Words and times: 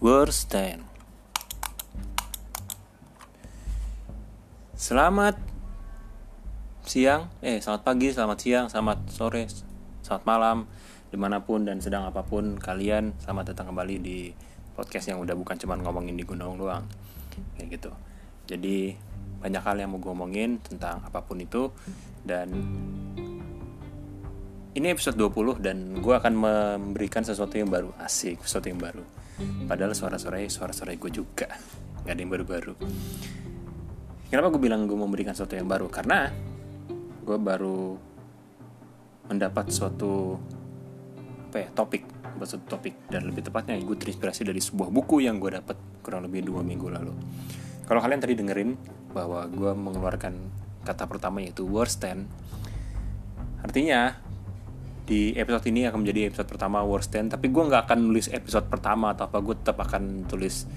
Worst 0.00 0.48
10 0.48 0.80
Selamat 4.72 5.36
siang, 6.88 7.28
eh 7.44 7.60
selamat 7.60 7.84
pagi, 7.84 8.08
selamat 8.08 8.38
siang, 8.40 8.66
selamat 8.72 9.12
sore, 9.12 9.44
selamat 10.00 10.24
malam. 10.24 10.64
Di 11.12 11.20
mana 11.20 11.44
pun 11.44 11.68
dan 11.68 11.84
sedang 11.84 12.08
apa 12.08 12.24
pun 12.24 12.56
kalian 12.56 13.12
Selamat 13.20 13.52
datang 13.52 13.76
kembali 13.76 14.00
di 14.00 14.32
podcast 14.72 15.12
yang 15.12 15.20
udah 15.20 15.36
bukan 15.36 15.60
cuma 15.60 15.76
ngomongin 15.76 16.16
di 16.16 16.24
gunung 16.24 16.56
doang. 16.56 16.88
Kayak 17.60 17.68
gitu. 17.76 17.92
Jadi 18.48 18.96
banyak 19.44 19.60
hal 19.60 19.84
yang 19.84 19.92
mau 19.92 20.00
gue 20.00 20.16
ngomongin 20.16 20.64
tentang 20.64 21.04
apa 21.04 21.20
pun 21.20 21.36
itu. 21.44 21.68
Dan 22.24 22.48
ini 24.72 24.96
episode 24.96 25.20
20 25.20 25.60
dan 25.60 26.00
gue 26.00 26.14
akan 26.16 26.32
memberikan 26.40 27.20
sesuatu 27.20 27.60
yang 27.60 27.68
baru. 27.68 27.92
Asik 28.00 28.40
sesuatu 28.48 28.72
yang 28.72 28.80
baru 28.80 29.20
padahal 29.68 29.92
suara-suaranya 29.94 30.50
suara-suara 30.50 30.96
gue 30.96 31.10
juga. 31.12 31.48
Nggak 32.04 32.14
ada 32.14 32.20
yang 32.20 32.32
baru-baru. 32.32 32.74
Kenapa 34.30 34.46
gue 34.54 34.62
bilang 34.62 34.86
gue 34.86 34.98
memberikan 34.98 35.34
sesuatu 35.34 35.58
yang 35.58 35.66
baru? 35.66 35.90
Karena 35.90 36.30
gue 37.26 37.38
baru 37.38 37.98
mendapat 39.30 39.70
suatu 39.74 40.38
apa 41.50 41.56
ya 41.66 41.68
topik. 41.74 42.06
Suatu 42.40 42.64
topik. 42.66 43.10
Dan 43.10 43.28
lebih 43.28 43.44
tepatnya 43.44 43.76
gue 43.76 43.96
terinspirasi 43.98 44.46
dari 44.46 44.62
sebuah 44.62 44.88
buku 44.88 45.26
yang 45.26 45.42
gue 45.42 45.58
dapat 45.58 45.76
kurang 46.00 46.24
lebih 46.24 46.46
dua 46.46 46.62
minggu 46.64 46.88
lalu. 46.88 47.12
Kalau 47.84 47.98
kalian 47.98 48.22
tadi 48.22 48.38
dengerin 48.38 48.78
bahwa 49.10 49.44
gue 49.50 49.72
mengeluarkan 49.74 50.34
kata 50.86 51.04
pertama 51.10 51.44
yaitu 51.44 51.68
worst 51.68 52.00
10 52.00 52.24
artinya 53.60 54.16
di 55.10 55.34
episode 55.34 55.66
ini 55.74 55.90
akan 55.90 56.06
menjadi 56.06 56.30
episode 56.30 56.46
pertama 56.54 56.86
worst 56.86 57.10
10 57.10 57.34
tapi 57.34 57.50
gue 57.50 57.58
nggak 57.66 57.90
akan 57.90 57.98
nulis 57.98 58.30
episode 58.30 58.70
pertama 58.70 59.10
atau 59.10 59.26
apa 59.26 59.42
gue 59.42 59.58
tetap 59.58 59.82
akan 59.82 60.30
tulis 60.30 60.70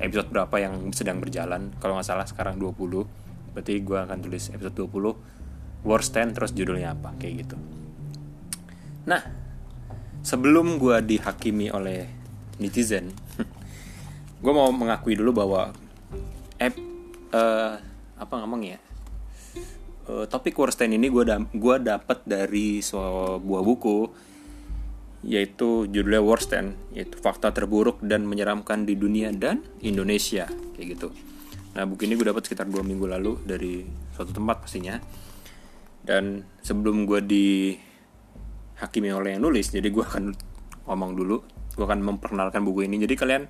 episode 0.00 0.32
berapa 0.32 0.56
yang 0.56 0.88
sedang 0.96 1.20
berjalan. 1.20 1.68
Kalau 1.76 2.00
nggak 2.00 2.08
salah 2.08 2.24
sekarang 2.24 2.56
20 2.56 3.52
berarti 3.52 3.84
gue 3.84 3.98
akan 4.00 4.18
tulis 4.24 4.48
episode 4.56 4.88
20 4.88 5.84
worst 5.84 6.16
10 6.16 6.32
terus 6.32 6.56
judulnya 6.56 6.96
apa 6.96 7.12
kayak 7.20 7.44
gitu. 7.44 7.56
Nah 9.04 9.20
sebelum 10.24 10.80
gue 10.80 11.04
dihakimi 11.04 11.68
oleh 11.68 12.08
netizen 12.56 13.12
gue 14.44 14.52
mau 14.56 14.72
mengakui 14.72 15.12
dulu 15.12 15.44
bahwa 15.44 15.76
ep, 16.56 16.72
uh, 17.36 17.76
apa 18.16 18.34
ngomong 18.40 18.64
ya 18.64 18.80
uh, 20.08 20.24
topik 20.28 20.56
worst 20.56 20.80
10 20.80 20.96
ini 20.96 21.08
gue 21.08 21.24
da 21.24 21.40
gua 21.40 21.76
dapat 21.80 22.24
dari 22.24 22.80
sebuah 22.84 23.62
buku 23.64 24.08
yaitu 25.24 25.88
judulnya 25.88 26.20
worst 26.20 26.52
10 26.52 26.96
yaitu 26.96 27.16
fakta 27.16 27.48
terburuk 27.52 28.04
dan 28.04 28.28
menyeramkan 28.28 28.84
di 28.84 28.92
dunia 28.96 29.32
dan 29.32 29.64
Indonesia 29.80 30.44
kayak 30.76 30.86
gitu. 30.98 31.08
Nah 31.74 31.88
buku 31.88 32.04
ini 32.06 32.14
gue 32.20 32.28
dapat 32.28 32.44
sekitar 32.44 32.68
dua 32.68 32.84
minggu 32.84 33.08
lalu 33.08 33.40
dari 33.42 33.82
suatu 34.12 34.36
tempat 34.36 34.68
pastinya. 34.68 35.00
Dan 36.04 36.44
sebelum 36.60 37.08
gue 37.08 37.24
dihakimi 37.24 39.08
oleh 39.08 39.40
yang 39.40 39.48
nulis 39.48 39.72
jadi 39.72 39.88
gue 39.88 40.04
akan 40.04 40.36
ngomong 40.84 41.16
dulu 41.16 41.40
gue 41.74 41.84
akan 41.88 42.04
memperkenalkan 42.04 42.60
buku 42.60 42.84
ini. 42.84 43.00
Jadi 43.00 43.14
kalian 43.16 43.48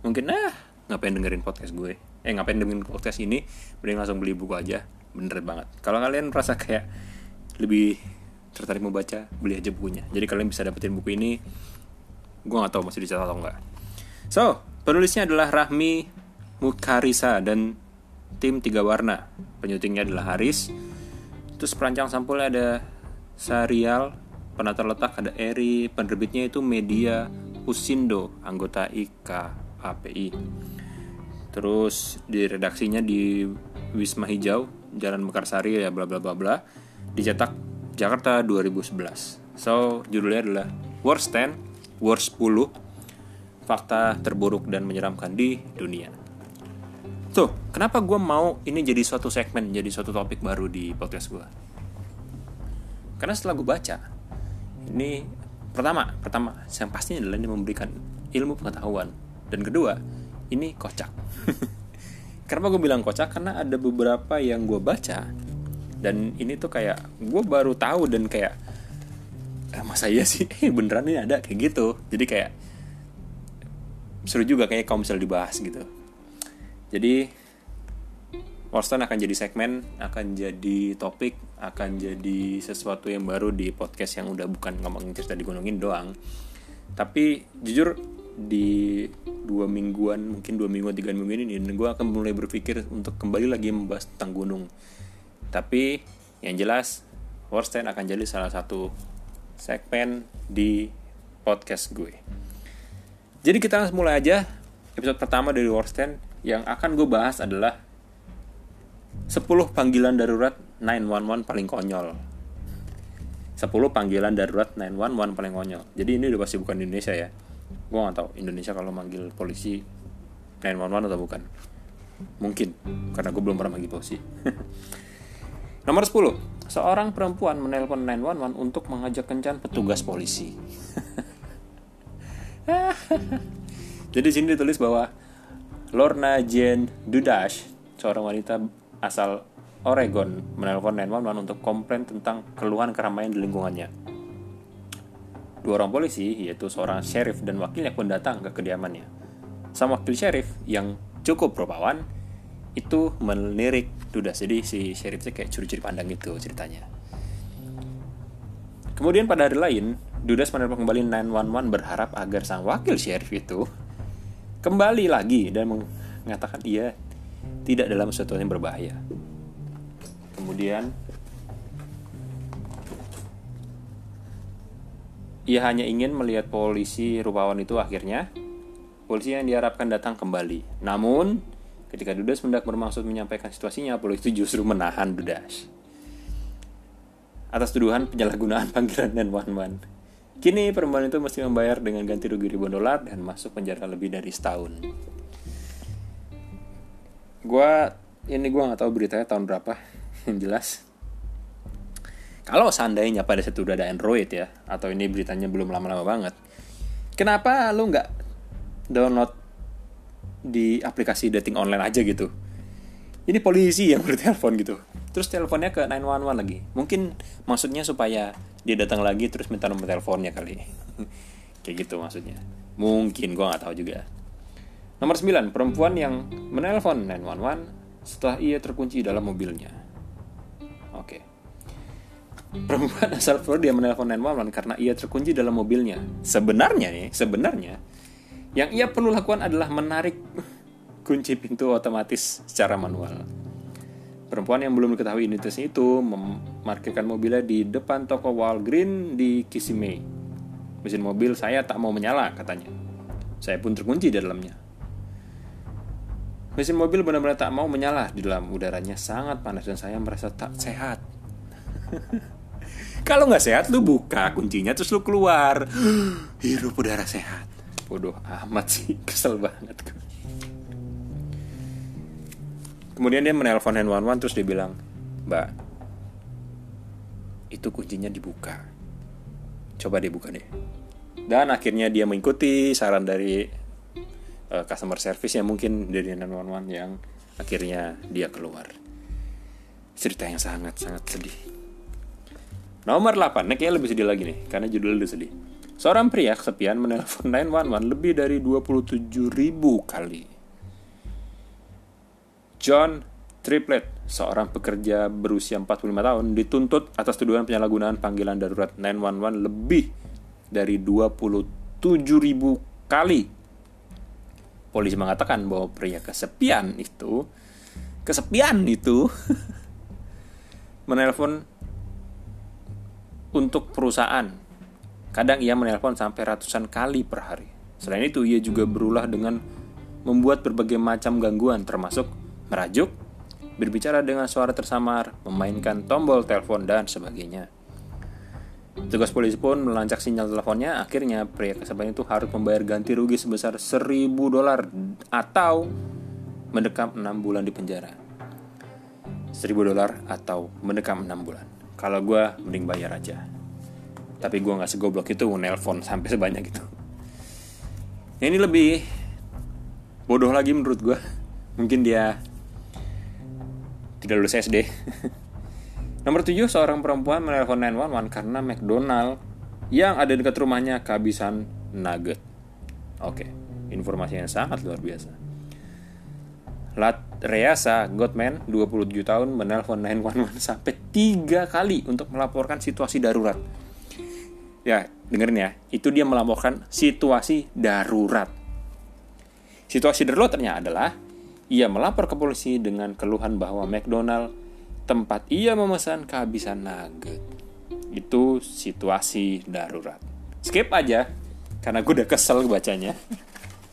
mungkin 0.00 0.32
ah 0.32 0.56
ngapain 0.88 1.12
dengerin 1.12 1.44
podcast 1.44 1.76
gue? 1.76 2.00
Eh 2.24 2.32
ngapain 2.32 2.56
dengerin 2.56 2.88
podcast 2.88 3.20
ini? 3.20 3.44
Mending 3.84 3.96
langsung 4.00 4.16
beli 4.24 4.32
buku 4.32 4.56
aja 4.56 4.80
bener 5.16 5.42
banget 5.42 5.66
kalau 5.82 5.98
kalian 5.98 6.30
merasa 6.30 6.54
kayak 6.54 6.86
lebih 7.58 7.98
tertarik 8.54 8.82
membaca 8.82 9.26
beli 9.40 9.58
aja 9.58 9.70
bukunya 9.74 10.06
jadi 10.10 10.26
kalian 10.26 10.48
bisa 10.50 10.66
dapetin 10.66 10.94
buku 10.94 11.14
ini 11.14 11.40
gue 12.46 12.56
nggak 12.56 12.72
tahu 12.72 12.88
masih 12.88 13.04
dicetak 13.04 13.26
atau 13.26 13.36
enggak 13.36 13.56
so 14.30 14.44
penulisnya 14.84 15.28
adalah 15.28 15.52
Rahmi 15.52 16.08
Mukarisa 16.60 17.40
dan 17.40 17.72
tim 18.36 18.60
tiga 18.60 18.84
warna. 18.84 19.32
Penyutingnya 19.64 20.04
adalah 20.04 20.36
Haris. 20.36 20.68
Terus 21.56 21.72
perancang 21.76 22.12
sampulnya 22.12 22.46
ada 22.52 22.68
Sarial, 23.36 24.12
penata 24.56 24.84
letak 24.84 25.16
ada 25.16 25.32
Eri, 25.36 25.88
penerbitnya 25.88 26.52
itu 26.52 26.60
Media 26.60 27.32
Usindo, 27.64 28.36
anggota 28.44 28.88
IKAPI. 28.92 30.36
Terus 31.52 32.20
di 32.28 32.44
redaksinya 32.44 33.00
di 33.00 33.48
Wisma 33.96 34.28
Hijau, 34.28 34.68
Jalan 34.96 35.22
Mekarsari 35.26 35.78
ya 35.78 35.90
bla 35.94 36.06
bla 36.06 36.18
bla 36.18 36.34
bla. 36.34 36.54
Dicetak 37.14 37.52
Jakarta 37.94 38.40
2011. 38.40 38.96
So, 39.60 40.00
judulnya 40.08 40.40
adalah 40.40 40.66
Worst 41.04 41.36
10, 41.36 42.00
Worst 42.00 42.40
10, 42.40 42.72
Fakta 43.68 44.16
terburuk 44.18 44.66
dan 44.66 44.88
menyeramkan 44.88 45.36
di 45.36 45.60
dunia. 45.76 46.10
Tuh, 47.30 47.70
kenapa 47.70 48.02
gue 48.02 48.18
mau 48.18 48.58
ini 48.66 48.82
jadi 48.82 49.04
suatu 49.06 49.30
segmen, 49.30 49.70
jadi 49.70 49.86
suatu 49.86 50.10
topik 50.10 50.42
baru 50.42 50.66
di 50.66 50.90
podcast 50.96 51.30
gue? 51.30 51.46
Karena 53.20 53.36
setelah 53.36 53.54
gue 53.54 53.66
baca, 53.68 53.96
ini 54.90 55.22
pertama, 55.70 56.10
pertama, 56.18 56.66
yang 56.66 56.90
pastinya 56.90 57.22
adalah 57.22 57.38
ini 57.38 57.48
memberikan 57.52 57.90
ilmu 58.34 58.58
pengetahuan. 58.58 59.12
Dan 59.46 59.60
kedua, 59.62 59.94
ini 60.50 60.74
kocak. 60.74 61.10
kenapa 62.50 62.74
gue 62.74 62.82
bilang 62.82 63.06
kocak? 63.06 63.38
Karena 63.38 63.62
ada 63.62 63.78
beberapa 63.78 64.42
yang 64.42 64.66
gue 64.66 64.82
baca, 64.82 65.30
dan 66.02 66.34
ini 66.34 66.58
tuh 66.58 66.66
kayak, 66.66 66.98
gue 67.22 67.42
baru 67.46 67.78
tahu 67.78 68.10
dan 68.10 68.26
kayak, 68.26 68.58
eh, 69.70 69.84
masa 69.86 70.10
iya 70.10 70.26
sih, 70.26 70.50
eh 70.66 70.74
beneran 70.74 71.06
ini 71.06 71.22
ada 71.22 71.38
kayak 71.38 71.70
gitu. 71.70 71.94
Jadi 72.10 72.24
kayak, 72.26 72.50
seru 74.26 74.42
juga 74.42 74.66
kayak 74.66 74.84
kalau 74.84 75.06
misalnya 75.06 75.22
dibahas 75.22 75.56
gitu 75.62 76.00
jadi 76.90 77.30
Warston 78.70 79.02
akan 79.02 79.18
jadi 79.18 79.34
segmen, 79.34 79.82
akan 79.98 80.38
jadi 80.38 80.94
topik, 80.94 81.34
akan 81.58 81.98
jadi 81.98 82.62
sesuatu 82.62 83.10
yang 83.10 83.26
baru 83.26 83.50
di 83.50 83.74
podcast 83.74 84.22
yang 84.22 84.30
udah 84.30 84.46
bukan 84.46 84.78
ngomongin 84.78 85.10
cerita 85.10 85.34
di 85.34 85.42
gunungin 85.42 85.82
doang. 85.82 86.14
Tapi 86.94 87.42
jujur 87.66 87.98
di 88.48 89.04
dua 89.26 89.68
mingguan, 89.68 90.38
mungkin 90.38 90.56
dua 90.56 90.70
mingguan, 90.72 90.96
tiga 90.96 91.12
minggu 91.12 91.32
ini, 91.44 91.60
gue 91.60 91.88
akan 91.88 92.06
mulai 92.08 92.32
berpikir 92.32 92.88
untuk 92.88 93.20
kembali 93.20 93.52
lagi 93.52 93.68
membahas 93.68 94.08
tentang 94.16 94.32
gunung. 94.32 94.64
Tapi 95.52 96.00
yang 96.40 96.56
jelas, 96.56 97.04
Warston 97.52 97.84
akan 97.84 98.04
jadi 98.08 98.24
salah 98.24 98.48
satu 98.48 98.88
segmen 99.60 100.24
di 100.48 100.88
podcast 101.44 101.92
gue. 101.92 102.16
Jadi 103.44 103.58
kita 103.60 103.80
langsung 103.80 104.00
mulai 104.00 104.20
aja 104.20 104.48
episode 104.96 105.16
pertama 105.16 105.52
dari 105.52 105.68
Warston 105.68 106.16
yang 106.44 106.64
akan 106.64 106.96
gue 106.96 107.08
bahas 107.08 107.40
adalah 107.40 107.80
10 109.28 109.46
panggilan 109.76 110.16
darurat 110.16 110.56
911 110.80 111.46
paling 111.46 111.66
konyol 111.68 112.16
10 113.56 113.68
panggilan 113.68 114.32
darurat 114.32 114.72
911 114.74 115.36
paling 115.36 115.52
konyol 115.52 115.82
jadi 115.94 116.10
ini 116.16 116.24
udah 116.32 116.40
pasti 116.40 116.56
bukan 116.58 116.80
Indonesia 116.80 117.14
ya 117.14 117.28
gue 117.70 117.98
gak 117.98 118.16
tahu 118.16 118.28
Indonesia 118.38 118.72
kalau 118.74 118.94
manggil 118.94 119.30
polisi 119.34 119.82
911 120.62 121.08
atau 121.10 121.18
bukan. 121.18 121.40
Mungkin 122.42 122.68
karena 123.16 123.30
gue 123.32 123.42
belum 123.42 123.56
pernah 123.56 123.72
manggil 123.74 123.90
polisi. 123.90 124.16
Nomor 125.88 126.04
10 126.04 126.70
seorang 126.70 127.10
perempuan 127.10 127.58
menelpon 127.58 128.06
911 128.06 128.54
untuk 128.54 128.86
mengajak 128.86 129.26
kencan 129.26 129.58
petugas 129.58 130.06
polisi. 130.06 130.54
Jadi 134.14 134.28
sini 134.30 134.54
ditulis 134.54 134.78
bahwa 134.78 135.10
Lorna 135.90 136.38
Jane 136.46 136.86
Dudash, 137.02 137.66
seorang 137.98 138.30
wanita 138.30 138.62
asal 139.02 139.42
Oregon, 139.82 140.38
menelpon 140.54 140.94
911 140.94 141.42
untuk 141.42 141.58
komplain 141.58 142.06
tentang 142.06 142.46
keluhan 142.54 142.94
keramaian 142.94 143.34
di 143.34 143.42
lingkungannya. 143.42 144.09
Dua 145.60 145.76
orang 145.76 145.92
polisi, 145.92 146.48
yaitu 146.48 146.72
seorang 146.72 147.04
sheriff 147.04 147.44
dan 147.44 147.60
wakilnya 147.60 147.92
pun 147.92 148.08
datang 148.08 148.40
ke 148.40 148.50
kediamannya. 148.52 149.04
Sang 149.76 149.92
wakil 149.92 150.16
sheriff 150.16 150.48
yang 150.64 150.96
cukup 151.20 151.52
rupawan 151.54 152.02
itu 152.74 153.12
melirik 153.20 153.90
Dudas. 154.10 154.42
Jadi 154.42 154.66
si 154.66 154.90
sheriffnya 154.96 155.30
kayak 155.30 155.54
curi-curi 155.54 155.78
pandang 155.78 156.10
gitu 156.10 156.34
ceritanya. 156.40 156.82
Kemudian 158.98 159.30
pada 159.30 159.46
hari 159.46 159.56
lain, 159.56 159.86
Dudas 160.20 160.52
menelpon 160.52 160.84
kembali 160.84 161.08
911 161.08 161.72
berharap 161.72 162.10
agar 162.18 162.42
sang 162.44 162.66
wakil 162.66 163.00
sheriff 163.00 163.32
itu 163.32 163.64
kembali 164.60 165.08
lagi 165.08 165.48
dan 165.48 165.80
mengatakan 166.26 166.60
ia 166.68 166.92
tidak 167.64 167.88
dalam 167.88 168.12
sesuatu 168.12 168.36
yang 168.36 168.52
berbahaya. 168.52 168.92
Kemudian 170.36 170.92
ia 175.48 175.64
hanya 175.64 175.84
ingin 175.84 176.12
melihat 176.12 176.48
polisi 176.48 177.20
rupawan 177.24 177.56
itu 177.60 177.80
akhirnya 177.80 178.28
polisi 179.08 179.36
yang 179.36 179.48
diharapkan 179.48 179.88
datang 179.88 180.16
kembali. 180.16 180.84
Namun 180.84 181.40
ketika 181.88 182.12
Dudas 182.12 182.44
mendak 182.46 182.64
bermaksud 182.64 183.02
menyampaikan 183.02 183.50
situasinya, 183.50 183.98
polisi 183.98 184.30
itu 184.30 184.44
justru 184.44 184.62
menahan 184.62 185.16
Dudas 185.16 185.80
atas 187.50 187.74
tuduhan 187.74 188.06
penyalahgunaan 188.06 188.70
panggilan 188.74 189.10
dan 189.12 189.28
one. 189.34 189.82
Kini 190.40 190.72
perempuan 190.72 191.04
itu 191.04 191.20
mesti 191.20 191.44
membayar 191.44 191.76
dengan 191.76 192.06
ganti 192.08 192.24
rugi 192.30 192.48
ribuan 192.48 192.72
dolar 192.72 193.04
dan 193.04 193.20
masuk 193.20 193.52
penjara 193.52 193.84
lebih 193.84 194.08
dari 194.08 194.32
setahun. 194.32 194.72
Gua 197.44 197.92
ini 198.24 198.48
gua 198.48 198.72
nggak 198.72 198.80
tahu 198.80 198.90
beritanya 198.94 199.28
tahun 199.28 199.44
berapa 199.44 199.76
yang 200.30 200.40
jelas. 200.40 200.89
Kalau 202.44 202.72
seandainya 202.72 203.22
pada 203.28 203.44
saat 203.44 203.58
udah 203.58 203.76
ada 203.76 203.86
Android 203.86 204.26
ya, 204.26 204.48
atau 204.66 204.88
ini 204.90 205.06
beritanya 205.06 205.46
belum 205.46 205.70
lama-lama 205.70 206.02
banget, 206.02 206.34
kenapa 207.14 207.70
lu 207.70 207.92
nggak 207.92 208.08
download 208.90 209.32
di 210.40 210.80
aplikasi 210.80 211.28
dating 211.28 211.54
online 211.60 211.84
aja 211.84 212.00
gitu? 212.00 212.32
Ini 213.28 213.38
polisi 213.44 213.92
yang 213.92 214.02
bertelepon 214.06 214.56
gitu. 214.56 214.80
Terus 215.10 215.28
teleponnya 215.28 215.70
ke 215.70 215.84
911 215.84 216.40
lagi. 216.40 216.58
Mungkin 216.74 217.14
maksudnya 217.44 217.84
supaya 217.84 218.32
dia 218.64 218.76
datang 218.76 219.00
lagi 219.00 219.28
terus 219.32 219.48
minta 219.48 219.68
nomor 219.68 219.88
teleponnya 219.88 220.36
kali 220.36 220.60
kayak 221.64 221.76
gitu 221.86 222.00
maksudnya 222.00 222.36
mungkin 222.76 223.32
gue 223.32 223.44
nggak 223.44 223.62
tahu 223.64 223.74
juga 223.76 224.04
nomor 225.00 225.16
9 225.16 225.52
perempuan 225.52 225.96
yang 225.96 226.28
menelpon 226.28 227.08
911 227.08 228.04
setelah 228.04 228.36
ia 228.40 228.58
terkunci 228.60 229.00
dalam 229.00 229.24
mobilnya 229.24 229.72
perempuan 232.50 233.14
asal 233.14 233.38
Florida 233.38 233.70
menelpon 233.70 234.10
911 234.10 234.50
karena 234.50 234.74
ia 234.78 234.92
terkunci 234.98 235.30
dalam 235.30 235.54
mobilnya 235.54 236.02
sebenarnya 236.26 236.88
nih 236.90 237.06
sebenarnya 237.14 237.74
yang 238.58 238.74
ia 238.74 238.90
perlu 238.90 239.14
lakukan 239.14 239.46
adalah 239.46 239.70
menarik 239.70 240.18
kunci 241.06 241.38
pintu 241.38 241.70
otomatis 241.70 242.42
secara 242.50 242.74
manual 242.74 243.22
Perempuan 244.30 244.62
yang 244.62 244.78
belum 244.78 244.94
diketahui 244.94 245.26
identitasnya 245.26 245.74
itu 245.74 245.98
memarkirkan 245.98 247.02
mobilnya 247.02 247.42
di 247.42 247.66
depan 247.66 248.06
toko 248.06 248.30
Walgreen 248.30 249.18
di 249.18 249.42
Kissimmee. 249.50 249.98
Mesin 250.86 251.02
mobil 251.02 251.34
saya 251.34 251.66
tak 251.66 251.82
mau 251.82 251.90
menyala, 251.90 252.30
katanya. 252.38 252.70
Saya 253.42 253.58
pun 253.58 253.74
terkunci 253.74 254.06
di 254.06 254.22
dalamnya. 254.22 254.54
Mesin 256.54 256.78
mobil 256.78 257.02
benar-benar 257.02 257.34
tak 257.34 257.50
mau 257.50 257.66
menyala 257.66 258.14
di 258.14 258.22
dalam 258.22 258.46
udaranya 258.54 258.94
sangat 258.94 259.42
panas 259.42 259.66
dan 259.66 259.74
saya 259.74 259.98
merasa 259.98 260.30
tak 260.30 260.54
sehat. 260.54 261.02
Kalau 263.04 263.26
nggak 263.26 263.42
sehat 263.42 263.64
lu 263.72 263.82
buka 263.82 264.30
kuncinya 264.36 264.72
terus 264.76 264.92
lu 264.94 265.02
keluar. 265.02 265.66
Hirup 266.44 266.78
udara 266.78 267.04
sehat. 267.04 267.48
Bodoh 267.90 268.14
amat 268.22 268.66
sih, 268.70 268.94
kesel 269.08 269.40
banget. 269.40 269.76
Kemudian 272.94 273.24
dia 273.24 273.32
menelpon 273.32 273.74
911 273.74 274.20
terus 274.20 274.34
dia 274.36 274.44
bilang, 274.44 274.76
Mbak, 275.24 275.48
itu 277.48 277.68
kuncinya 277.72 278.12
dibuka. 278.12 278.60
Coba 279.80 279.98
dibuka 279.98 280.28
deh. 280.28 280.44
Dan 281.16 281.48
akhirnya 281.48 281.88
dia 281.88 282.04
mengikuti 282.04 282.76
saran 282.76 283.08
dari 283.08 283.48
uh, 284.52 284.64
customer 284.68 285.00
service 285.00 285.38
yang 285.38 285.48
mungkin 285.48 285.88
dari 285.88 286.12
911 286.12 286.68
yang 286.68 286.90
akhirnya 287.40 287.96
dia 288.06 288.28
keluar. 288.28 288.68
Cerita 289.96 290.28
yang 290.28 290.36
sangat-sangat 290.36 291.02
sedih. 291.08 291.59
Nomor 292.88 293.12
8, 293.12 293.44
ini 293.44 293.54
kayaknya 293.60 293.76
lebih 293.76 293.88
sedih 293.92 294.08
lagi 294.08 294.22
nih, 294.24 294.38
karena 294.48 294.64
judulnya 294.64 295.04
udah 295.04 295.10
sedih. 295.10 295.30
Seorang 295.80 296.08
pria 296.08 296.32
kesepian 296.32 296.80
menelpon 296.80 297.28
911 297.28 297.92
lebih 297.92 298.12
dari 298.16 298.36
27 298.40 299.28
ribu 299.32 299.84
kali. 299.84 300.24
John 302.60 303.00
Triplet, 303.40 304.04
seorang 304.04 304.52
pekerja 304.52 305.08
berusia 305.08 305.56
45 305.56 305.88
tahun, 306.04 306.24
dituntut 306.36 306.92
atas 307.00 307.16
tuduhan 307.16 307.48
penyalahgunaan 307.48 307.96
panggilan 307.96 308.36
darurat 308.36 308.76
911 308.76 309.40
lebih 309.40 309.88
dari 310.52 310.76
27 310.76 312.20
ribu 312.20 312.60
kali. 312.84 313.24
Polisi 314.68 314.96
mengatakan 315.00 315.48
bahwa 315.48 315.72
pria 315.72 316.04
kesepian 316.04 316.76
itu, 316.76 317.24
kesepian 318.04 318.68
itu, 318.68 319.08
menelpon 320.92 321.48
untuk 323.34 323.70
perusahaan. 323.70 324.30
Kadang 325.10 325.42
ia 325.42 325.58
menelpon 325.58 325.98
sampai 325.98 326.22
ratusan 326.22 326.70
kali 326.70 327.02
per 327.02 327.20
hari. 327.26 327.48
Selain 327.80 328.06
itu, 328.06 328.22
ia 328.22 328.38
juga 328.38 328.62
berulah 328.68 329.10
dengan 329.10 329.40
membuat 330.06 330.40
berbagai 330.46 330.78
macam 330.78 331.18
gangguan, 331.18 331.66
termasuk 331.66 332.06
merajuk, 332.48 332.88
berbicara 333.58 334.00
dengan 334.00 334.24
suara 334.30 334.54
tersamar, 334.56 335.12
memainkan 335.26 335.84
tombol 335.84 336.24
telepon, 336.24 336.64
dan 336.64 336.88
sebagainya. 336.88 337.52
Tugas 338.88 339.12
polisi 339.12 339.36
pun 339.36 339.60
melancak 339.60 340.00
sinyal 340.00 340.30
teleponnya, 340.30 340.80
akhirnya 340.80 341.28
pria 341.28 341.52
kesepian 341.52 341.92
itu 341.92 342.06
harus 342.06 342.30
membayar 342.32 342.64
ganti 342.64 342.96
rugi 342.96 343.20
sebesar 343.20 343.60
1000 343.60 344.08
dolar 344.32 344.72
atau 345.12 345.68
mendekam 346.54 346.96
6 346.96 347.02
bulan 347.20 347.44
di 347.44 347.52
penjara. 347.52 347.92
1000 349.36 349.68
dolar 349.68 350.00
atau 350.08 350.48
mendekam 350.64 351.04
6 351.04 351.26
bulan. 351.26 351.59
Kalau 351.80 352.04
gue 352.04 352.22
mending 352.44 352.68
bayar 352.68 352.92
aja. 352.92 353.24
Tapi 354.20 354.36
gue 354.44 354.52
gak 354.52 354.68
segoblok 354.68 355.08
itu 355.08 355.24
nelpon 355.24 355.80
sampai 355.80 356.12
sebanyak 356.12 356.44
itu. 356.52 356.60
Ini 358.20 358.36
lebih 358.36 358.84
bodoh 360.04 360.28
lagi 360.28 360.52
menurut 360.52 360.76
gue. 360.84 360.98
Mungkin 361.56 361.80
dia 361.80 362.20
tidak 364.04 364.20
lulus 364.20 364.36
SD. 364.36 364.68
Nomor 366.04 366.20
7, 366.20 366.36
seorang 366.48 366.84
perempuan 366.84 367.24
menelpon 367.24 367.60
911 367.60 368.12
karena 368.12 368.38
McDonald 368.44 369.16
yang 369.72 369.96
ada 369.96 370.12
dekat 370.12 370.36
rumahnya 370.36 370.84
kehabisan 370.84 371.48
nugget. 371.72 372.20
Oke, 373.00 373.28
informasi 373.72 374.20
yang 374.20 374.28
sangat 374.28 374.60
luar 374.64 374.80
biasa. 374.80 375.12
Lat 376.76 377.09
Reasa 377.20 377.84
Godman, 377.92 378.40
27 378.48 379.04
tahun, 379.04 379.28
menelpon 379.36 379.84
911 379.84 380.40
sampai 380.48 380.72
tiga 380.88 381.44
kali 381.44 381.84
untuk 381.84 382.08
melaporkan 382.08 382.64
situasi 382.64 382.96
darurat. 382.96 383.36
Ya, 384.64 384.88
dengerin 385.12 385.36
ya, 385.36 385.50
itu 385.68 385.92
dia 385.92 386.08
melaporkan 386.08 386.64
situasi 386.72 387.52
darurat. 387.52 388.28
Situasi 389.68 390.08
daruratnya 390.08 390.60
adalah 390.64 390.96
ia 391.52 391.68
melapor 391.68 392.08
ke 392.08 392.16
polisi 392.16 392.56
dengan 392.56 392.96
keluhan 392.96 393.36
bahwa 393.36 393.68
McDonald 393.68 394.32
tempat 394.88 395.28
ia 395.28 395.52
memesan 395.52 396.08
kehabisan 396.08 396.64
nugget. 396.64 397.20
Itu 397.92 398.40
situasi 398.40 399.44
darurat. 399.44 400.00
Skip 400.40 400.72
aja, 400.72 401.10
karena 401.60 401.84
gue 401.84 401.92
udah 402.00 402.08
kesel 402.08 402.48
bacanya. 402.48 402.96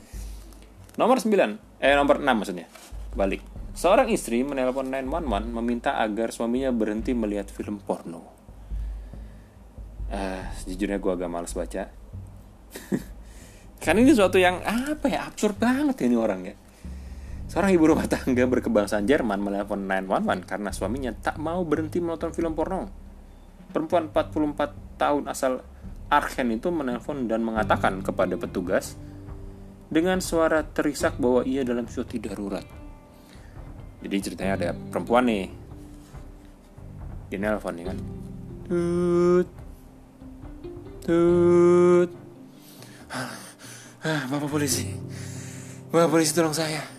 nomor 1.00 1.22
9, 1.22 1.32
eh 1.80 1.94
nomor 1.96 2.20
6 2.20 2.28
maksudnya. 2.28 2.68
Balik. 3.18 3.42
Seorang 3.74 4.14
istri 4.14 4.46
menelpon 4.46 4.94
911 4.94 5.50
meminta 5.50 5.98
agar 5.98 6.30
suaminya 6.30 6.70
berhenti 6.70 7.18
melihat 7.18 7.50
film 7.50 7.82
porno. 7.82 8.22
Uh, 10.08 10.46
sejujurnya 10.62 11.02
gue 11.02 11.12
agak 11.18 11.30
males 11.30 11.54
baca. 11.58 11.90
Karena 13.82 14.00
ini 14.06 14.14
suatu 14.14 14.38
yang 14.38 14.62
apa 14.62 15.10
ya 15.10 15.26
absurd 15.26 15.58
banget 15.58 16.04
ini 16.06 16.18
orang 16.18 16.42
ya 16.44 16.56
Seorang 17.48 17.72
ibu 17.72 17.88
rumah 17.88 18.12
tangga 18.12 18.44
berkebangsaan 18.44 19.08
Jerman 19.08 19.40
menelpon 19.40 19.88
911 19.88 20.44
karena 20.44 20.70
suaminya 20.76 21.16
tak 21.16 21.40
mau 21.40 21.64
berhenti 21.64 22.04
menonton 22.04 22.36
film 22.36 22.52
porno. 22.52 22.92
Perempuan 23.72 24.12
44 24.12 25.00
tahun 25.00 25.24
asal 25.32 25.64
Arken 26.12 26.52
itu 26.52 26.68
menelpon 26.76 27.32
dan 27.32 27.48
mengatakan 27.48 28.04
kepada 28.04 28.36
petugas 28.36 29.00
dengan 29.88 30.20
suara 30.20 30.68
terisak 30.68 31.16
bahwa 31.24 31.48
ia 31.48 31.64
dalam 31.64 31.88
situasi 31.88 32.20
darurat. 32.20 32.68
Jadi 34.02 34.16
ceritanya 34.22 34.54
ada 34.60 34.70
perempuan 34.74 35.26
nih. 35.26 35.50
Dia 37.34 37.38
nelpon 37.42 37.74
nih 37.76 37.86
kan. 37.88 37.98
Tut. 38.68 39.48
Tut. 41.04 42.10
Ah, 44.04 44.24
Bapak 44.30 44.48
polisi. 44.48 44.92
Bapak 45.92 46.20
polisi 46.20 46.36
tolong 46.36 46.52
saya 46.52 46.98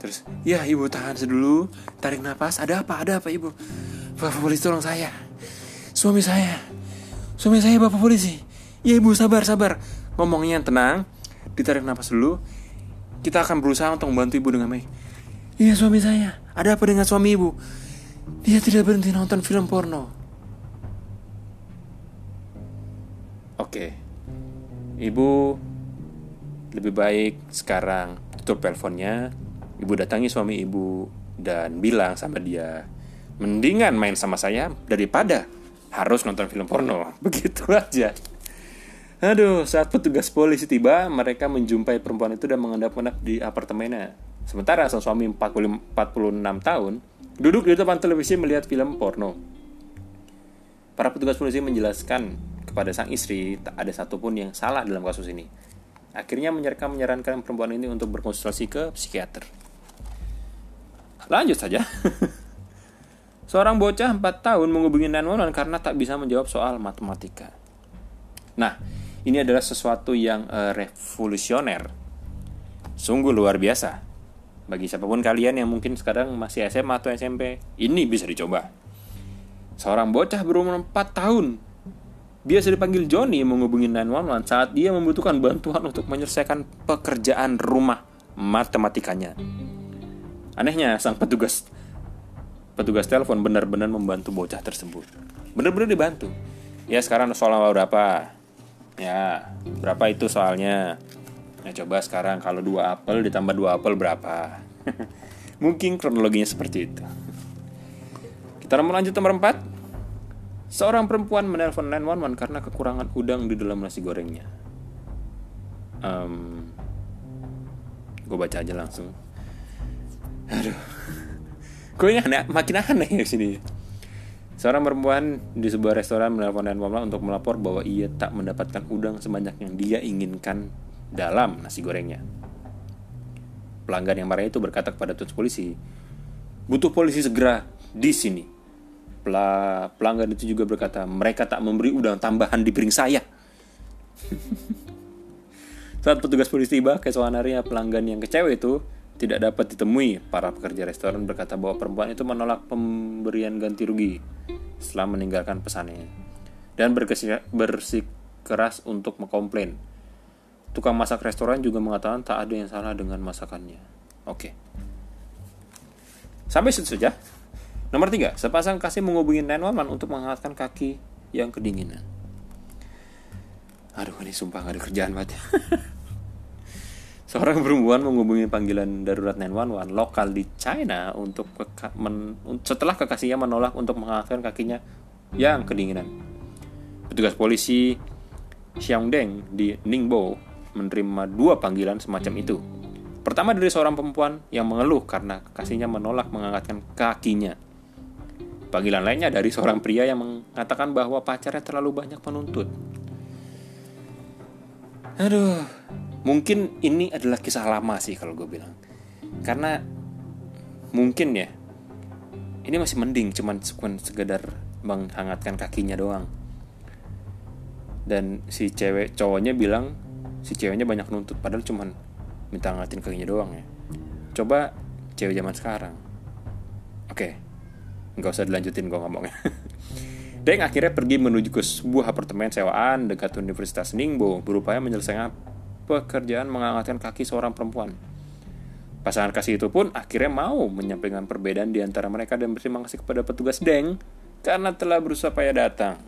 Terus, 0.00 0.24
ya 0.48 0.64
ibu 0.64 0.88
tahan 0.88 1.12
sedulu, 1.12 1.68
tarik 2.00 2.24
nafas. 2.24 2.56
Ada 2.56 2.80
apa? 2.80 3.04
Ada 3.04 3.20
apa 3.20 3.28
ibu? 3.28 3.52
Bapak 4.16 4.40
polisi 4.40 4.64
tolong 4.64 4.80
saya. 4.80 5.12
Suami 5.92 6.24
saya. 6.24 6.56
Suami 7.36 7.60
saya 7.60 7.76
bapak 7.76 8.00
polisi. 8.00 8.40
Ya 8.80 8.96
ibu 8.96 9.12
sabar 9.12 9.44
sabar. 9.44 9.76
Ngomongnya 10.16 10.56
yang 10.56 10.64
tenang. 10.64 10.96
Ditarik 11.52 11.84
nafas 11.84 12.16
dulu. 12.16 12.40
Kita 13.20 13.44
akan 13.44 13.60
berusaha 13.60 13.92
untuk 13.92 14.08
membantu 14.08 14.40
ibu 14.40 14.48
dengan 14.48 14.72
baik. 14.72 14.88
Iya 15.60 15.76
suami 15.76 16.00
saya. 16.00 16.40
Ada 16.56 16.80
apa 16.80 16.88
dengan 16.88 17.04
suami 17.04 17.36
ibu? 17.36 17.52
Dia 18.40 18.64
tidak 18.64 18.88
berhenti 18.88 19.12
nonton 19.12 19.44
film 19.44 19.68
porno. 19.68 20.08
Oke. 23.60 23.92
Ibu 24.96 25.28
lebih 26.72 26.92
baik 26.96 27.52
sekarang 27.52 28.16
tutup 28.40 28.62
teleponnya 28.64 29.34
Ibu 29.80 29.92
datangi 29.96 30.28
suami 30.28 30.60
ibu 30.60 31.08
dan 31.40 31.80
bilang 31.80 32.12
sama 32.12 32.36
dia, 32.36 32.84
mendingan 33.40 33.96
main 33.96 34.12
sama 34.12 34.36
saya 34.36 34.68
daripada 34.84 35.48
harus 35.88 36.28
nonton 36.28 36.52
film 36.52 36.68
porno. 36.68 37.12
Begitu 37.24 37.64
aja. 37.72 38.12
Aduh, 39.24 39.64
saat 39.64 39.88
petugas 39.88 40.28
polisi 40.28 40.68
tiba, 40.68 41.08
mereka 41.08 41.48
menjumpai 41.48 42.00
perempuan 42.00 42.36
itu 42.36 42.44
dan 42.44 42.60
mengendap-endap 42.60 43.20
di 43.24 43.40
apartemennya. 43.40 44.29
Sementara 44.48 44.88
sang 44.90 45.02
suami 45.02 45.28
40, 45.30 45.96
46 45.96 46.60
tahun 46.60 46.92
duduk 47.40 47.68
di 47.68 47.74
depan 47.76 47.96
televisi 47.96 48.36
melihat 48.36 48.68
film 48.68 49.00
porno. 49.00 49.36
Para 50.96 51.08
petugas 51.14 51.40
polisi 51.40 51.64
menjelaskan 51.64 52.36
kepada 52.68 52.92
sang 52.92 53.08
istri 53.08 53.56
tak 53.56 53.74
ada 53.74 53.90
satupun 53.90 54.36
yang 54.36 54.50
salah 54.52 54.84
dalam 54.84 55.00
kasus 55.00 55.26
ini. 55.32 55.48
Akhirnya 56.12 56.50
mereka 56.50 56.90
menyarankan 56.90 57.40
perempuan 57.40 57.70
ini 57.72 57.86
untuk 57.86 58.10
berkonsultasi 58.10 58.64
ke 58.66 58.82
psikiater. 58.92 59.46
Lanjut 61.30 61.54
saja. 61.54 61.86
Seorang 63.50 63.78
bocah 63.78 64.14
4 64.14 64.22
tahun 64.22 64.68
menghubungi 64.70 65.06
911 65.10 65.54
karena 65.54 65.78
tak 65.78 65.94
bisa 65.98 66.18
menjawab 66.18 66.46
soal 66.50 66.78
matematika. 66.82 67.54
Nah, 68.58 68.78
ini 69.22 69.42
adalah 69.42 69.62
sesuatu 69.62 70.14
yang 70.14 70.50
uh, 70.50 70.74
revolusioner. 70.74 71.90
Sungguh 72.98 73.30
luar 73.30 73.58
biasa. 73.58 74.09
Bagi 74.70 74.86
siapa 74.86 75.02
pun 75.02 75.18
kalian 75.18 75.58
yang 75.58 75.66
mungkin 75.66 75.98
sekarang 75.98 76.30
masih 76.38 76.70
SMA 76.70 77.02
atau 77.02 77.10
SMP, 77.10 77.58
ini 77.74 78.06
bisa 78.06 78.22
dicoba. 78.22 78.70
Seorang 79.74 80.14
bocah 80.14 80.46
berumur 80.46 80.78
4 80.78 80.94
tahun 81.10 81.58
biasa 82.40 82.72
dipanggil 82.72 83.04
Johnny 83.04 83.44
menghubungi 83.44 83.90
911 83.90 84.48
saat 84.48 84.68
dia 84.72 84.94
membutuhkan 84.94 85.42
bantuan 85.42 85.90
untuk 85.90 86.06
menyelesaikan 86.06 86.62
pekerjaan 86.86 87.58
rumah 87.58 88.06
matematikanya. 88.38 89.34
Anehnya, 90.54 90.96
sang 91.02 91.18
petugas 91.18 91.66
petugas 92.78 93.10
telepon 93.10 93.42
benar-benar 93.44 93.90
membantu 93.92 94.32
bocah 94.32 94.62
tersebut. 94.62 95.04
Benar-benar 95.52 95.90
dibantu. 95.90 96.32
Ya 96.88 97.02
sekarang 97.02 97.34
soal 97.36 97.58
berapa? 97.74 98.32
Ya, 98.96 99.52
berapa 99.82 100.14
itu 100.14 100.30
soalnya? 100.30 100.96
Nah, 101.60 101.72
coba 101.76 102.00
sekarang 102.00 102.40
kalau 102.40 102.64
dua 102.64 102.96
apel 102.96 103.20
ditambah 103.20 103.52
dua 103.52 103.76
apel 103.76 103.92
berapa? 103.96 104.64
Mungkin 105.64 106.00
kronologinya 106.00 106.48
seperti 106.48 106.78
itu. 106.88 107.04
Kita 108.64 108.80
mau 108.80 108.96
lanjut 108.96 109.12
nomor 109.12 109.36
4. 109.36 110.70
Seorang 110.70 111.10
perempuan 111.10 111.50
menelpon 111.50 111.90
911 111.90 112.38
karena 112.38 112.58
kekurangan 112.62 113.10
udang 113.18 113.50
di 113.50 113.58
dalam 113.58 113.82
nasi 113.82 113.98
gorengnya. 114.00 114.46
Um, 116.00 116.64
gue 118.24 118.38
baca 118.38 118.62
aja 118.62 118.72
langsung. 118.72 119.10
Aduh. 120.48 120.72
Gue 122.00 122.16
ini 122.16 122.24
aneh, 122.24 122.48
makin 122.48 122.80
aneh 122.80 123.10
ya 123.12 123.26
sini. 123.28 123.60
Seorang 124.56 124.80
perempuan 124.80 125.36
di 125.52 125.68
sebuah 125.68 126.00
restoran 126.00 126.32
menelpon 126.32 126.64
Mama 126.72 127.04
untuk 127.04 127.20
melapor 127.20 127.60
bahwa 127.60 127.84
ia 127.84 128.08
tak 128.08 128.32
mendapatkan 128.32 128.88
udang 128.88 129.20
sebanyak 129.20 129.60
yang 129.60 129.76
dia 129.76 129.98
inginkan 130.00 130.72
dalam 131.10 131.60
nasi 131.60 131.82
gorengnya. 131.82 132.22
Pelanggan 133.84 134.22
yang 134.22 134.28
marah 134.30 134.46
itu 134.46 134.62
berkata 134.62 134.94
kepada 134.94 135.18
tutus 135.18 135.34
polisi, 135.34 135.74
"Butuh 136.70 136.94
polisi 136.94 137.20
segera 137.26 137.66
di 137.90 138.14
sini." 138.14 138.46
Pela 139.20 139.90
pelanggan 139.98 140.32
itu 140.32 140.54
juga 140.54 140.64
berkata, 140.64 141.04
"Mereka 141.04 141.44
tak 141.50 141.60
memberi 141.60 141.92
udang 141.92 142.16
tambahan 142.16 142.62
di 142.62 142.70
piring 142.70 142.94
saya." 142.94 143.20
Saat 146.04 146.24
petugas 146.24 146.48
polisi 146.48 146.80
tiba, 146.80 146.96
keesokan 146.96 147.36
harinya 147.36 147.60
pelanggan 147.60 148.08
yang 148.08 148.20
kecewa 148.24 148.48
itu 148.48 148.80
tidak 149.20 149.52
dapat 149.52 149.76
ditemui. 149.76 150.32
Para 150.32 150.48
pekerja 150.48 150.88
restoran 150.88 151.28
berkata 151.28 151.60
bahwa 151.60 151.76
perempuan 151.76 152.08
itu 152.16 152.24
menolak 152.24 152.64
pemberian 152.70 153.60
ganti 153.60 153.84
rugi 153.84 154.16
setelah 154.80 155.12
meninggalkan 155.12 155.60
pesannya 155.60 156.08
dan 156.80 156.96
bersikeras 156.96 158.80
untuk 158.88 159.20
mengkomplain. 159.20 159.76
Tukang 160.70 160.94
masak 160.94 161.26
restoran 161.26 161.58
juga 161.58 161.82
mengatakan 161.82 162.22
tak 162.22 162.38
ada 162.46 162.54
yang 162.54 162.68
salah 162.70 162.94
dengan 162.94 163.18
masakannya. 163.18 163.82
Oke. 164.30 164.54
Sampai 166.46 166.70
situ 166.70 166.94
saja. 166.94 167.14
Nomor 167.90 168.06
tiga, 168.06 168.38
sepasang 168.38 168.78
kasih 168.78 169.02
menghubungi 169.02 169.42
911 169.42 169.90
untuk 169.90 170.14
menghangatkan 170.14 170.54
kaki 170.54 171.02
yang 171.34 171.50
kedinginan. 171.50 172.06
Aduh, 173.98 174.14
ini 174.22 174.30
sumpah 174.30 174.62
gak 174.62 174.78
ada 174.78 174.82
kerjaan 174.82 175.10
banget. 175.10 175.34
Seorang 177.30 177.62
perempuan 177.62 178.02
menghubungi 178.02 178.50
panggilan 178.50 179.06
darurat 179.06 179.38
911 179.38 179.94
lokal 179.94 180.34
di 180.34 180.42
China 180.58 181.14
untuk 181.14 181.46
men 181.94 182.34
setelah 182.66 182.98
kekasihnya 182.98 183.38
menolak 183.38 183.74
untuk 183.78 184.02
mengangkatkan 184.02 184.42
kakinya 184.42 184.78
yang 185.38 185.62
kedinginan. 185.62 186.10
Petugas 187.06 187.38
polisi 187.38 187.94
Xiangdeng 188.74 189.46
di 189.54 189.78
Ningbo 189.86 190.49
menerima 190.76 191.30
dua 191.30 191.58
panggilan 191.58 191.98
semacam 191.98 192.34
itu. 192.38 192.56
Pertama 193.20 193.52
dari 193.52 193.68
seorang 193.68 193.94
perempuan 193.94 194.40
yang 194.48 194.64
mengeluh 194.64 195.04
karena 195.04 195.44
kekasihnya 195.44 195.86
menolak 195.86 196.32
mengangkatkan 196.32 196.80
kakinya. 196.96 197.52
Panggilan 198.70 199.02
lainnya 199.02 199.28
dari 199.28 199.50
seorang 199.50 199.82
pria 199.82 200.06
yang 200.06 200.22
mengatakan 200.22 200.94
bahwa 200.94 201.20
pacarnya 201.26 201.60
terlalu 201.60 201.90
banyak 202.04 202.20
menuntut. 202.22 202.70
Aduh, 205.20 205.60
mungkin 206.24 206.80
ini 206.84 207.08
adalah 207.08 207.40
kisah 207.40 207.64
lama 207.64 207.96
sih 207.96 208.12
kalau 208.12 208.36
gue 208.36 208.44
bilang 208.44 208.72
karena 209.40 209.80
mungkin 210.92 211.32
ya 211.32 211.48
ini 212.68 212.76
masih 212.76 213.00
mending 213.00 213.32
cuman 213.32 213.64
sekedar 213.96 214.44
menghangatkan 214.84 215.56
kakinya 215.56 215.96
doang 215.96 216.28
dan 218.04 218.44
si 218.52 218.68
cewek 218.68 219.16
cowoknya 219.16 219.56
bilang 219.56 219.96
si 220.40 220.56
ceweknya 220.56 220.88
banyak 220.88 221.06
nuntut 221.12 221.36
padahal 221.38 221.64
cuman 221.64 221.92
minta 222.50 222.72
hangatin 222.72 223.00
kakinya 223.04 223.28
doang 223.28 223.50
ya 223.54 223.64
coba 224.34 224.72
cewek 225.14 225.36
zaman 225.36 225.54
sekarang 225.54 225.94
oke 227.12 227.28
nggak 228.18 228.30
usah 228.30 228.46
dilanjutin 228.48 228.88
gue 228.88 228.98
ngomongnya 228.98 229.34
Deng 230.40 230.64
akhirnya 230.64 230.96
pergi 230.96 231.20
menuju 231.20 231.52
ke 231.52 231.60
sebuah 231.60 232.16
apartemen 232.16 232.48
sewaan 232.48 233.12
dekat 233.12 233.36
Universitas 233.36 233.92
Ningbo 233.92 234.40
berupaya 234.40 234.80
menyelesaikan 234.80 235.28
pekerjaan 235.84 236.48
mengangkatkan 236.48 236.96
kaki 236.96 237.28
seorang 237.28 237.52
perempuan. 237.52 237.92
Pasangan 239.04 239.36
kasih 239.36 239.60
itu 239.60 239.68
pun 239.68 239.92
akhirnya 239.92 240.32
mau 240.32 240.64
menyampaikan 240.72 241.28
perbedaan 241.28 241.76
di 241.76 241.84
antara 241.84 242.08
mereka 242.08 242.40
dan 242.40 242.56
berterima 242.56 242.80
kasih 242.80 243.04
kepada 243.04 243.20
petugas 243.20 243.60
Deng 243.60 244.00
karena 244.40 244.72
telah 244.72 244.96
berusaha 245.04 245.28
payah 245.28 245.52
datang. 245.52 246.00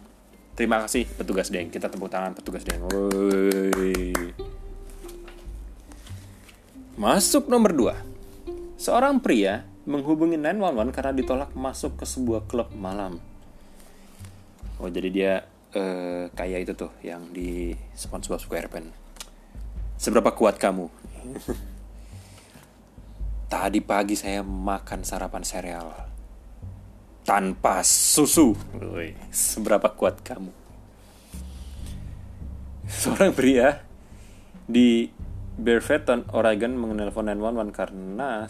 Terima 0.53 0.85
kasih 0.85 1.09
petugas 1.09 1.49
Deng. 1.49 1.73
Kita 1.73 1.89
tepuk 1.89 2.13
tangan 2.13 2.37
petugas 2.37 2.61
Deng. 2.61 2.85
Masuk 7.01 7.49
nomor 7.49 7.73
2. 7.73 8.77
Seorang 8.77 9.25
pria 9.25 9.65
menghubungi 9.89 10.37
911 10.37 10.93
karena 10.93 11.13
ditolak 11.17 11.51
masuk 11.57 11.97
ke 11.97 12.05
sebuah 12.05 12.45
klub 12.45 12.69
malam. 12.77 13.17
Oh, 14.77 14.93
jadi 14.93 15.09
dia 15.09 15.33
uh, 15.73 16.29
kayak 16.37 16.69
itu 16.69 16.73
tuh 16.77 16.93
yang 17.01 17.33
di 17.33 17.73
SpongeBob 17.95 18.43
SquarePants 18.43 18.93
Seberapa 19.97 20.35
kuat 20.35 20.59
kamu? 20.59 20.91
Tadi 23.53 23.81
pagi 23.81 24.19
saya 24.19 24.43
makan 24.43 25.07
sarapan 25.07 25.47
sereal 25.47 26.12
tanpa 27.23 27.87
susu. 27.87 28.55
seberapa 29.31 29.91
kuat 29.95 30.23
kamu? 30.23 30.51
Seorang 32.87 33.33
pria 33.33 33.87
di 34.67 35.09
Beaverton, 35.57 36.29
Oregon 36.35 36.75
menelpon 36.75 37.31
911 37.31 37.73
karena 37.73 38.47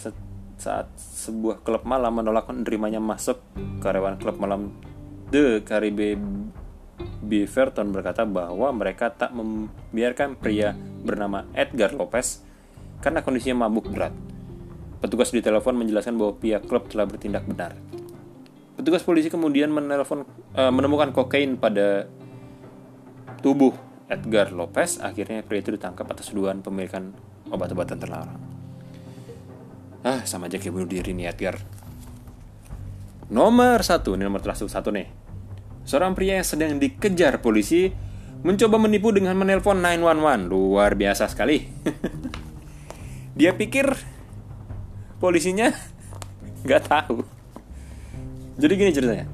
saat 0.57 0.89
sebuah 0.97 1.67
klub 1.67 1.83
malam 1.83 2.15
menolak 2.15 2.47
menerimanya 2.47 3.03
masuk 3.03 3.43
karyawan 3.83 4.15
klub 4.23 4.39
malam 4.39 4.71
The 5.35 5.67
Caribbean 5.67 6.55
Beaverton 7.23 7.91
berkata 7.91 8.23
bahwa 8.23 8.71
mereka 8.71 9.11
tak 9.11 9.35
membiarkan 9.35 10.39
pria 10.39 10.75
bernama 10.77 11.47
Edgar 11.55 11.95
Lopez 11.95 12.43
karena 13.03 13.23
kondisinya 13.27 13.67
mabuk 13.67 13.91
berat. 13.91 14.15
Petugas 15.03 15.35
di 15.35 15.43
telepon 15.43 15.75
menjelaskan 15.75 16.15
bahwa 16.15 16.39
pihak 16.39 16.71
klub 16.71 16.87
telah 16.87 17.11
bertindak 17.11 17.43
benar. 17.43 17.75
Petugas 18.83 19.07
polisi 19.07 19.31
kemudian 19.31 19.71
menelpon, 19.71 20.27
uh, 20.59 20.73
menemukan 20.75 21.15
kokain 21.15 21.55
pada 21.55 22.11
tubuh 23.39 23.71
Edgar 24.11 24.51
Lopez. 24.51 24.99
Akhirnya 24.99 25.47
pria 25.47 25.63
itu 25.63 25.71
ditangkap 25.71 26.03
atas 26.11 26.35
tuduhan 26.35 26.67
pemilikan 26.67 27.15
obat-obatan 27.47 28.03
terlarang. 28.03 28.43
Ah, 30.03 30.27
sama 30.27 30.51
aja 30.51 30.59
kayak 30.59 30.75
bunuh 30.75 30.91
diri 30.91 31.15
nih 31.15 31.31
Edgar. 31.31 31.63
Nomor 33.31 33.87
satu, 33.87 34.19
ini 34.19 34.27
nomor 34.27 34.43
terakhir 34.43 34.67
satu 34.67 34.91
nih. 34.91 35.07
Seorang 35.87 36.19
pria 36.19 36.43
yang 36.43 36.47
sedang 36.51 36.83
dikejar 36.83 37.39
polisi 37.39 37.87
mencoba 38.43 38.83
menipu 38.83 39.15
dengan 39.15 39.39
menelpon 39.39 39.79
911. 39.79 40.51
Luar 40.51 40.99
biasa 40.99 41.31
sekali. 41.31 41.71
Dia 43.39 43.55
pikir 43.55 43.95
polisinya 45.23 45.71
nggak 46.67 46.83
tahu. 46.83 47.42
Jadi 48.53 48.73
gini 48.77 48.93
ceritanya. 48.93 49.27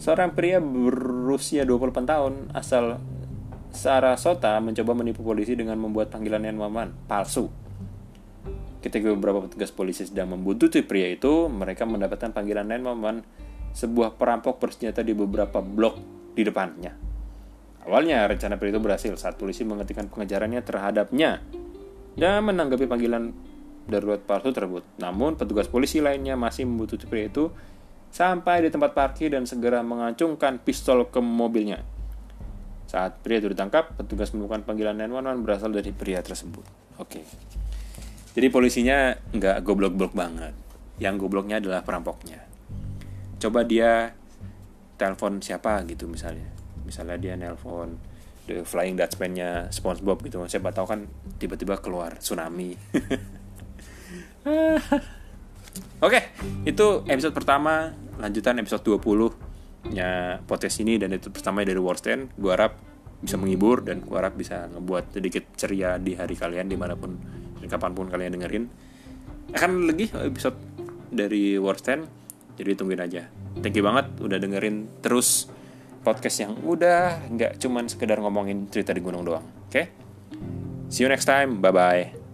Seorang 0.00 0.32
pria 0.32 0.60
berusia 0.60 1.64
28 1.68 2.04
tahun 2.04 2.32
asal 2.56 3.00
Sarasota 3.72 4.56
mencoba 4.64 4.96
menipu 4.96 5.20
polisi 5.20 5.52
dengan 5.52 5.76
membuat 5.76 6.08
panggilan 6.08 6.40
911 6.40 7.08
palsu. 7.08 7.52
Ketika 8.80 9.12
beberapa 9.12 9.44
petugas 9.44 9.68
polisi 9.68 10.08
sedang 10.08 10.32
membuntuti 10.32 10.80
pria 10.80 11.12
itu, 11.12 11.52
mereka 11.52 11.84
mendapatkan 11.84 12.32
panggilan 12.32 12.64
911 12.64 13.76
sebuah 13.76 14.16
perampok 14.16 14.56
bersenjata 14.56 15.04
di 15.04 15.12
beberapa 15.12 15.60
blok 15.60 16.00
di 16.32 16.40
depannya. 16.40 16.96
Awalnya 17.84 18.24
rencana 18.24 18.56
pria 18.56 18.72
itu 18.72 18.80
berhasil 18.80 19.12
saat 19.20 19.36
polisi 19.36 19.68
menghentikan 19.68 20.08
pengejarannya 20.08 20.64
terhadapnya 20.64 21.44
dan 22.16 22.40
menanggapi 22.40 22.88
panggilan 22.88 23.36
darurat 23.84 24.24
palsu 24.24 24.50
tersebut. 24.56 24.82
Namun 24.96 25.36
petugas 25.36 25.68
polisi 25.68 26.00
lainnya 26.00 26.40
masih 26.40 26.64
membutuhkan 26.64 27.12
pria 27.12 27.28
itu 27.28 27.52
sampai 28.16 28.64
di 28.64 28.72
tempat 28.72 28.96
parkir 28.96 29.28
dan 29.28 29.44
segera 29.44 29.84
mengacungkan 29.84 30.56
pistol 30.56 31.12
ke 31.12 31.20
mobilnya. 31.20 31.84
Saat 32.88 33.20
pria 33.20 33.44
itu 33.44 33.52
ditangkap, 33.52 33.92
petugas 33.92 34.32
menemukan 34.32 34.64
panggilan 34.64 34.96
911 34.96 35.44
berasal 35.44 35.68
dari 35.68 35.92
pria 35.92 36.24
tersebut. 36.24 36.64
Oke. 36.96 37.20
Jadi 38.32 38.48
polisinya 38.48 39.12
nggak 39.36 39.60
goblok-goblok 39.60 40.16
banget. 40.16 40.56
Yang 40.96 41.28
gobloknya 41.28 41.60
adalah 41.60 41.84
perampoknya. 41.84 42.40
Coba 43.36 43.68
dia 43.68 44.16
telepon 44.96 45.44
siapa 45.44 45.84
gitu 45.84 46.08
misalnya. 46.08 46.48
Misalnya 46.88 47.20
dia 47.20 47.36
nelpon 47.36 48.00
The 48.48 48.64
Flying 48.64 48.96
Dutchman-nya 48.96 49.68
SpongeBob 49.68 50.24
gitu. 50.24 50.40
Siapa 50.48 50.72
tahu 50.72 50.88
kan 50.88 51.04
tiba-tiba 51.36 51.76
keluar 51.84 52.16
tsunami. 52.16 52.72
Oke, 55.96 56.20
itu 56.68 56.86
episode 57.08 57.32
pertama, 57.32 57.96
lanjutan 58.20 58.60
episode 58.60 58.82
20 58.84 59.92
nya 59.92 60.42
podcast 60.42 60.82
ini 60.82 60.98
dan 60.98 61.14
itu 61.14 61.30
pertama 61.30 61.62
dari 61.62 61.78
Warsten. 61.78 62.32
Gue 62.34 62.50
harap 62.50 62.78
bisa 63.22 63.38
menghibur 63.38 63.86
dan 63.86 64.02
gue 64.02 64.16
harap 64.16 64.34
bisa 64.34 64.66
ngebuat 64.70 65.14
sedikit 65.14 65.44
ceria 65.56 65.96
di 65.96 66.18
hari 66.18 66.34
kalian 66.34 66.66
di 66.66 66.76
mana 66.76 66.98
pun 66.98 67.16
dan 67.62 67.68
kapan 67.70 67.92
pun 67.94 68.06
kalian 68.10 68.34
dengerin. 68.34 68.64
Akan 69.54 69.86
lagi 69.86 70.10
episode 70.10 70.58
dari 71.08 71.54
Warsten, 71.56 72.04
jadi 72.58 72.74
tungguin 72.74 73.00
aja. 73.00 73.30
Thank 73.62 73.78
you 73.78 73.84
banget 73.86 74.10
udah 74.20 74.38
dengerin 74.42 75.00
terus 75.00 75.48
podcast 76.02 76.38
yang 76.42 76.58
udah 76.62 77.30
nggak 77.30 77.58
cuman 77.62 77.90
sekedar 77.90 78.18
ngomongin 78.20 78.68
cerita 78.70 78.90
di 78.90 79.00
gunung 79.00 79.22
doang. 79.22 79.46
Oke? 79.66 79.70
Okay? 79.70 79.84
See 80.90 81.02
you 81.02 81.10
next 81.10 81.26
time. 81.26 81.58
Bye 81.62 81.74
bye. 81.74 82.25